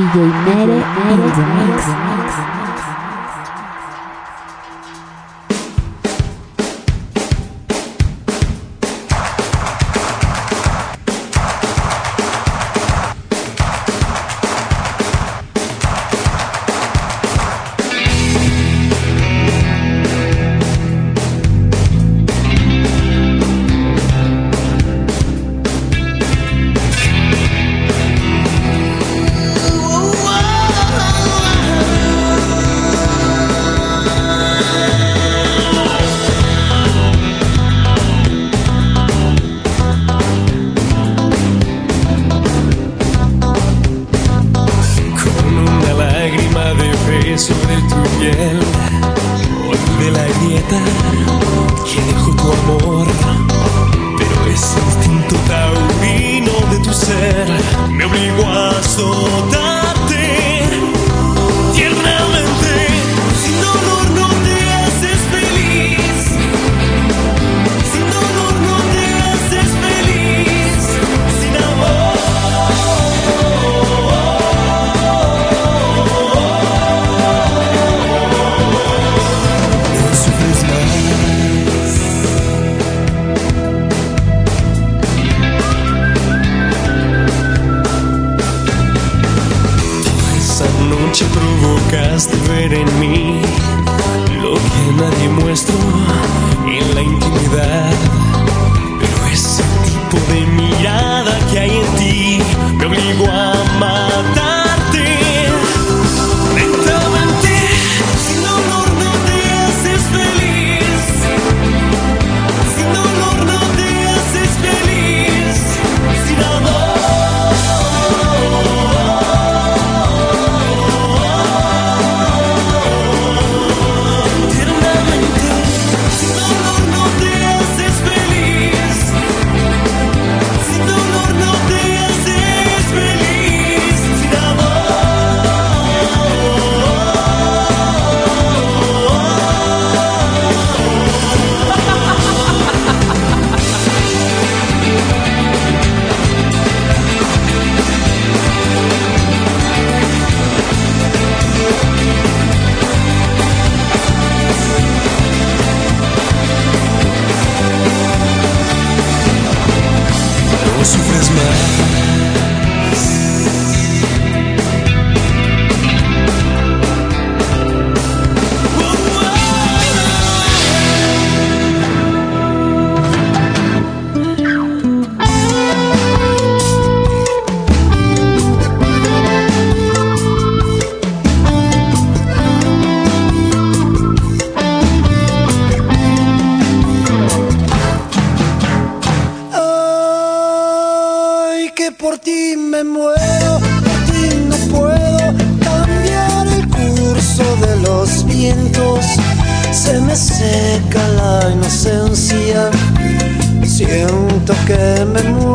DJ 0.00 0.16
mad 0.46 0.70
in 1.10 1.20
the 1.20 1.44
mix. 1.68 2.69
noche 91.20 91.26
provocaste 91.32 92.36
ver 92.48 92.72
en 92.72 93.00
mí 93.00 93.40
lo 94.42 94.54
que 94.54 94.92
nadie 94.96 95.28
muestra 95.28 95.74
en 96.66 96.94
la 96.94 97.02
intimidad. 97.02 97.92
Pero 99.00 99.26
ese 99.32 99.62
tipo 99.84 100.18
de 100.32 100.46
mirada 100.46 101.38
que 101.50 101.58
hay 101.58 101.70
en 101.70 101.86
ti 101.96 101.99
siento 203.86 204.52
que 204.66 205.04
me 205.06 205.22
muero. 205.22 205.49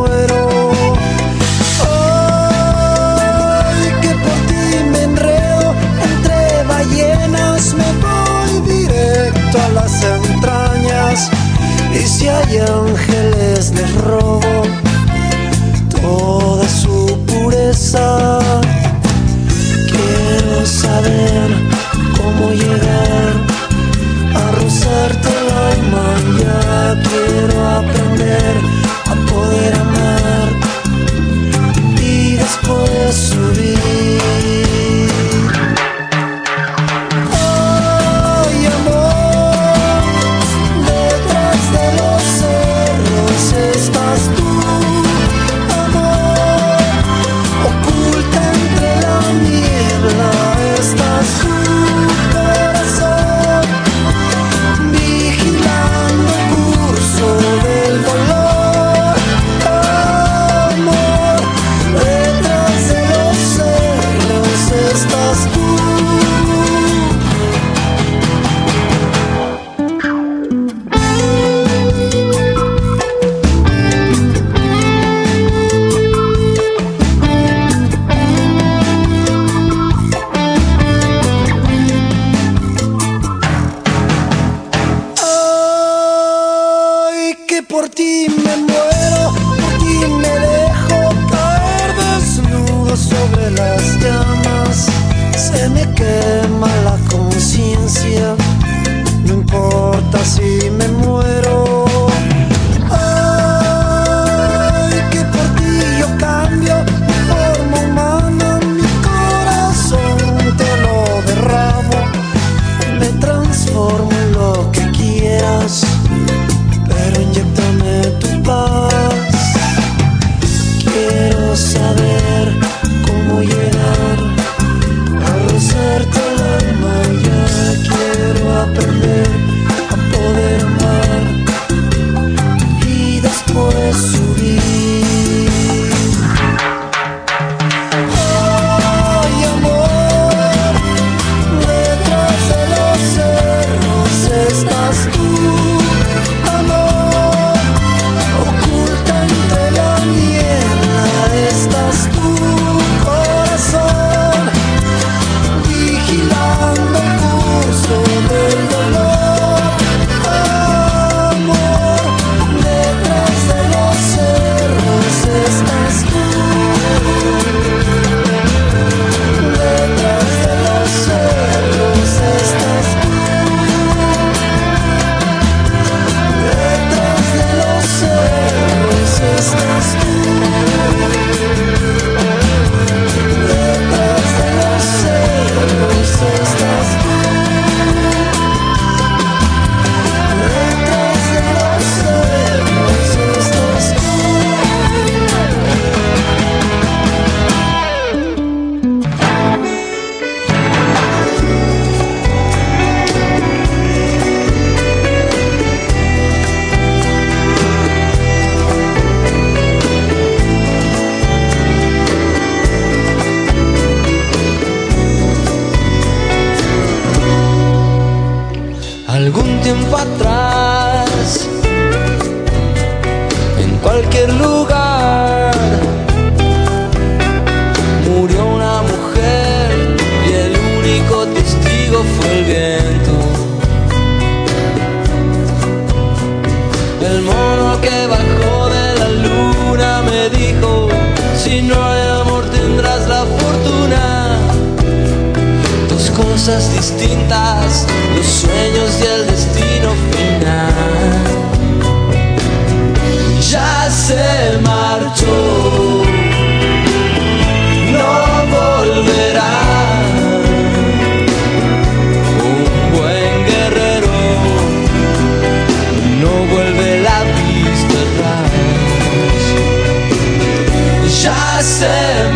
los 248.16 248.26
sueños 248.26 249.00
y 249.02 249.06
el 249.06 249.26
destino 249.26 249.90
final. 250.12 251.24
Ya 253.50 253.90
se 253.90 254.60
marchó, 254.62 256.04
no 257.92 258.10
volverá. 258.56 259.56
Un 262.46 262.64
buen 262.96 263.34
guerrero 263.50 264.18
no 266.22 266.32
vuelve 266.54 267.02
la 267.02 267.20
vista 267.34 267.98
atrás. 268.06 268.52
Ya 271.24 271.62
se 271.62 271.94
marchó. 272.34 272.35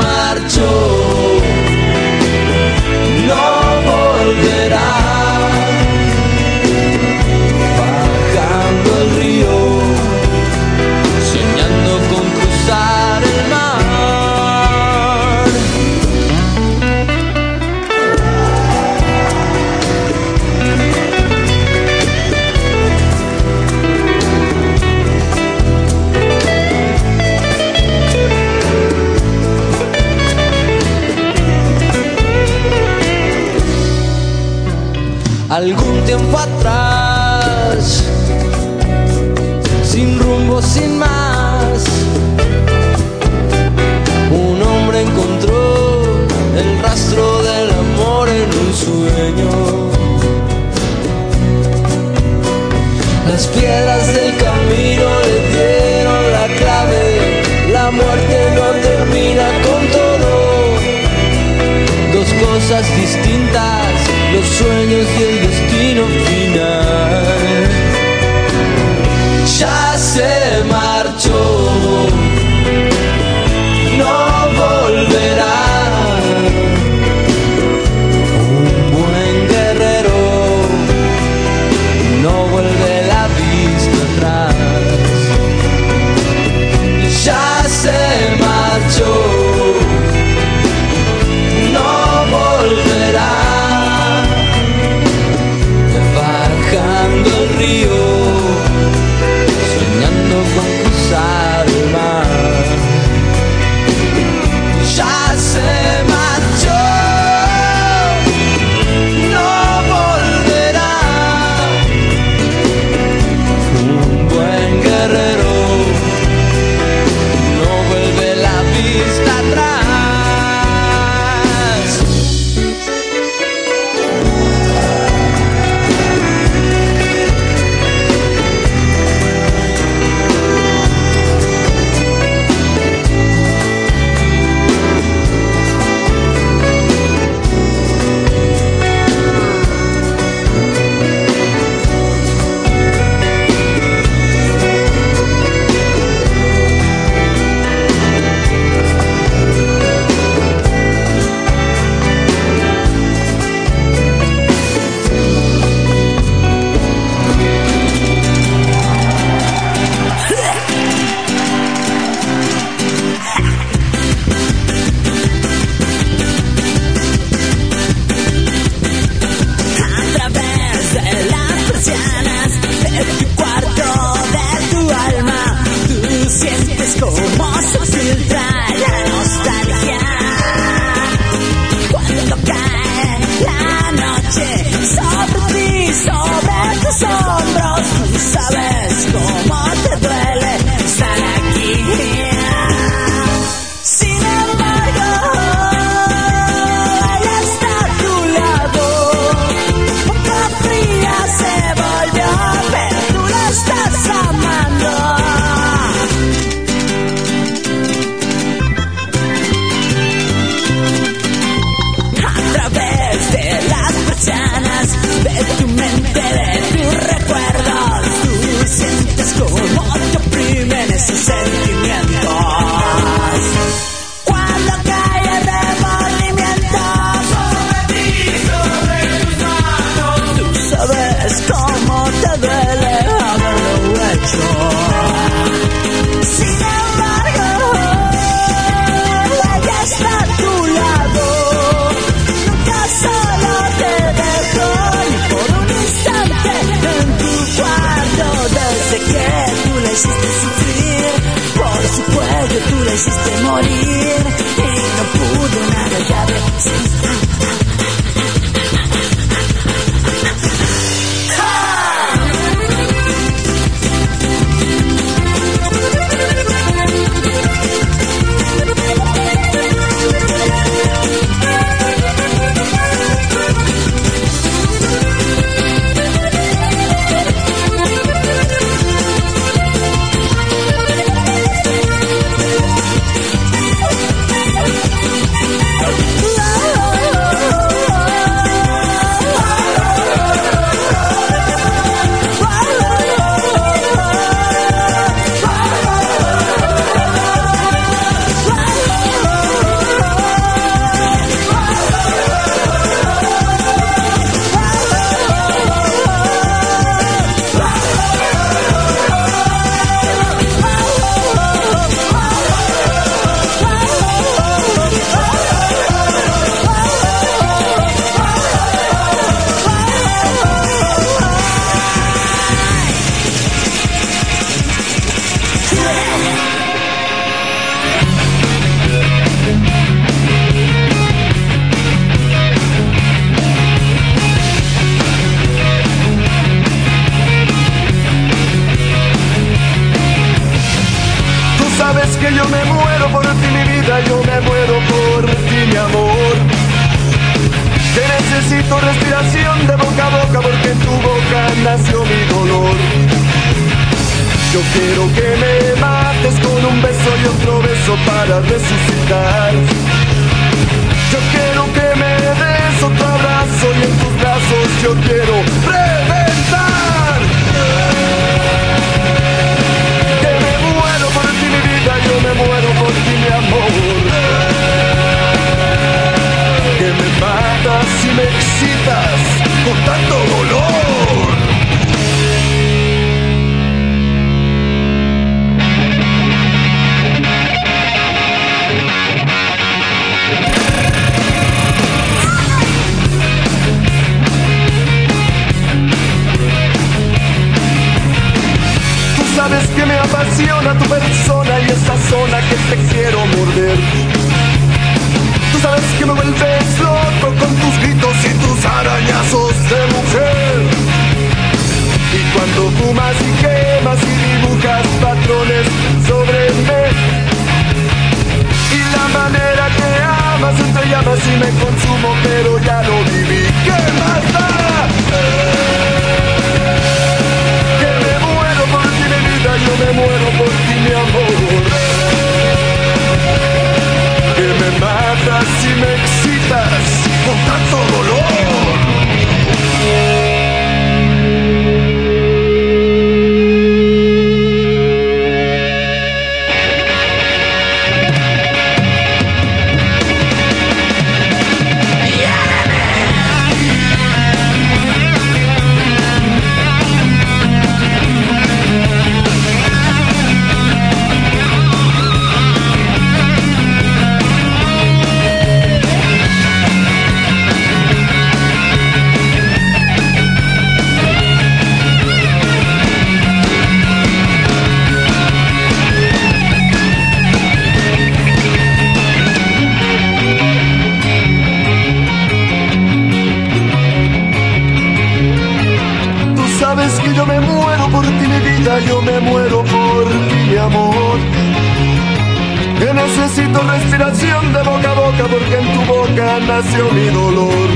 mi 496.68 497.06
dolor. 497.10 497.70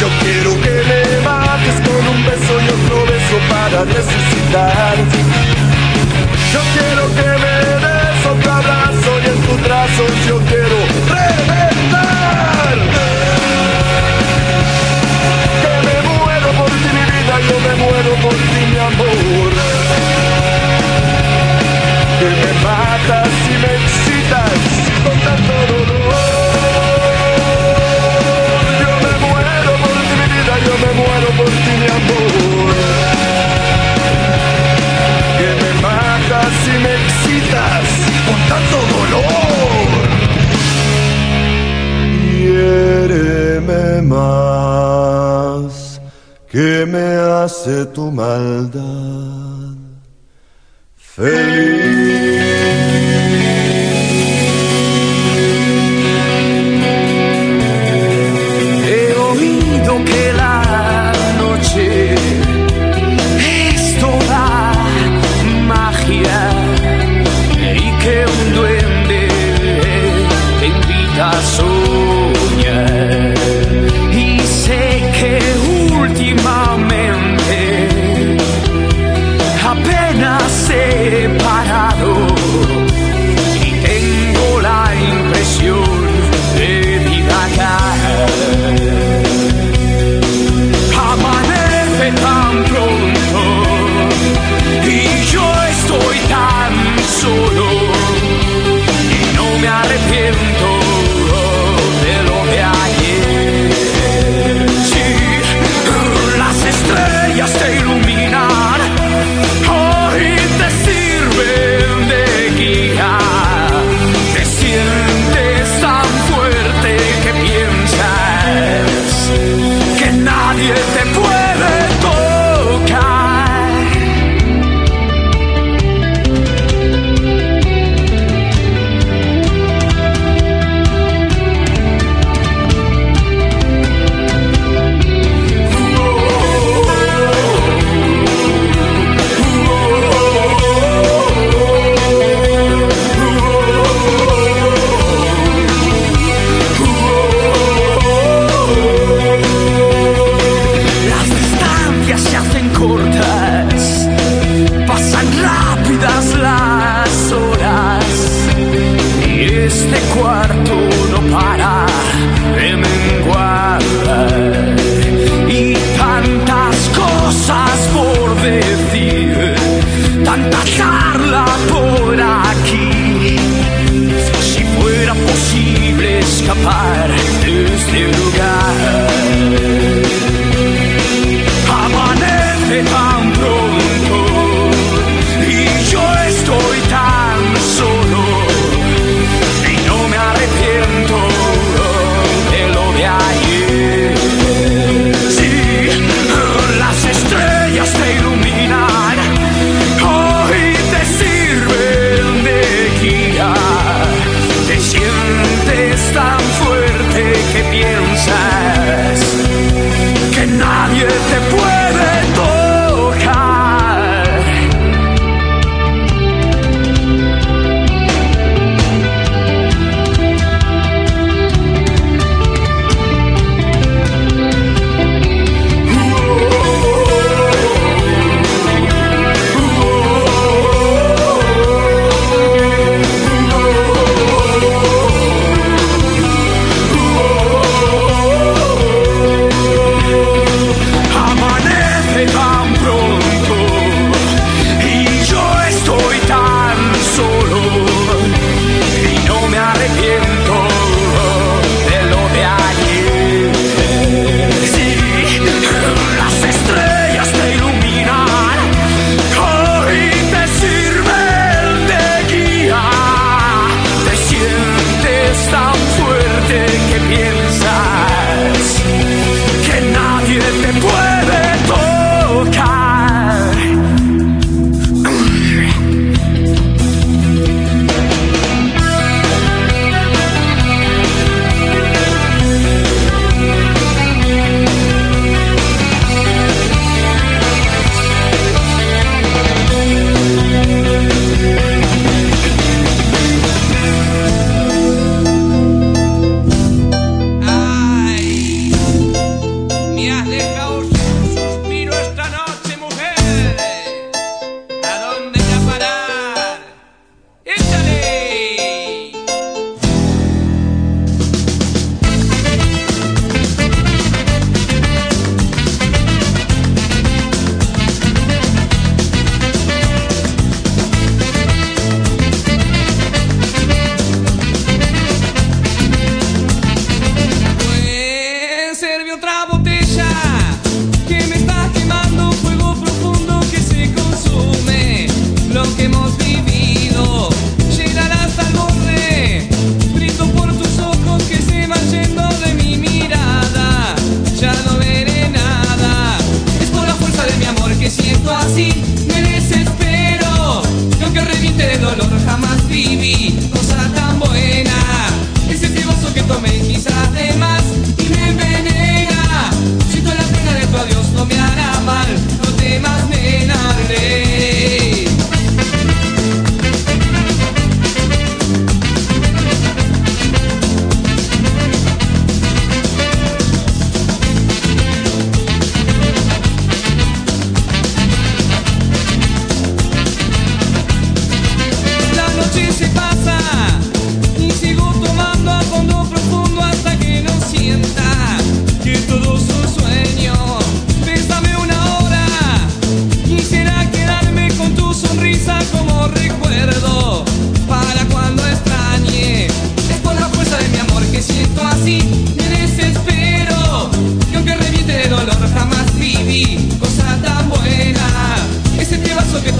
Yo 0.00 0.08
quiero 0.22 0.54
que 0.62 0.74
me 0.88 1.20
mates 1.22 1.76
con 1.86 2.02
un 2.08 2.24
beso 2.24 2.52
y 2.64 2.68
otro 2.76 3.04
beso 3.12 3.36
para 3.50 3.84
resucitar. 3.84 4.96
Yo 6.52 6.60
quiero 6.74 7.04
que 7.16 7.28
me 7.42 7.56
des 7.84 8.26
otro 8.26 8.52
abrazo 8.52 9.10
y 9.22 9.28
en 9.28 9.38
tus 9.46 9.62
brazos 9.62 10.10
yo 10.28 10.38
quiero 10.48 10.79
Más, 44.02 45.74
¿qué 46.50 46.84
me 46.86 47.14
hace 47.16 47.86
tu 47.86 48.10
maldad? 48.10 48.99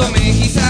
Tomé 0.01 0.33
quizás 0.33 0.70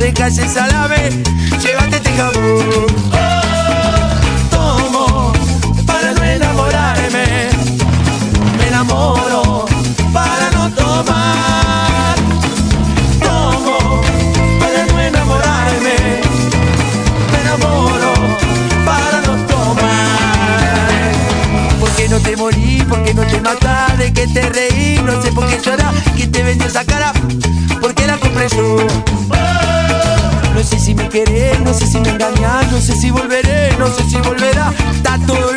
de 0.00 0.12
calles 0.14 0.56
a. 0.56 0.70
Llévate 1.62 1.96
este 1.96 2.10
jabón. 2.12 3.19
No 32.80 32.86
sé 32.86 32.96
si 32.96 33.10
volveré, 33.10 33.76
no 33.78 33.86
sé 33.88 34.02
si 34.08 34.16
volverá, 34.22 34.72
está 34.90 35.18
todo 35.26 35.52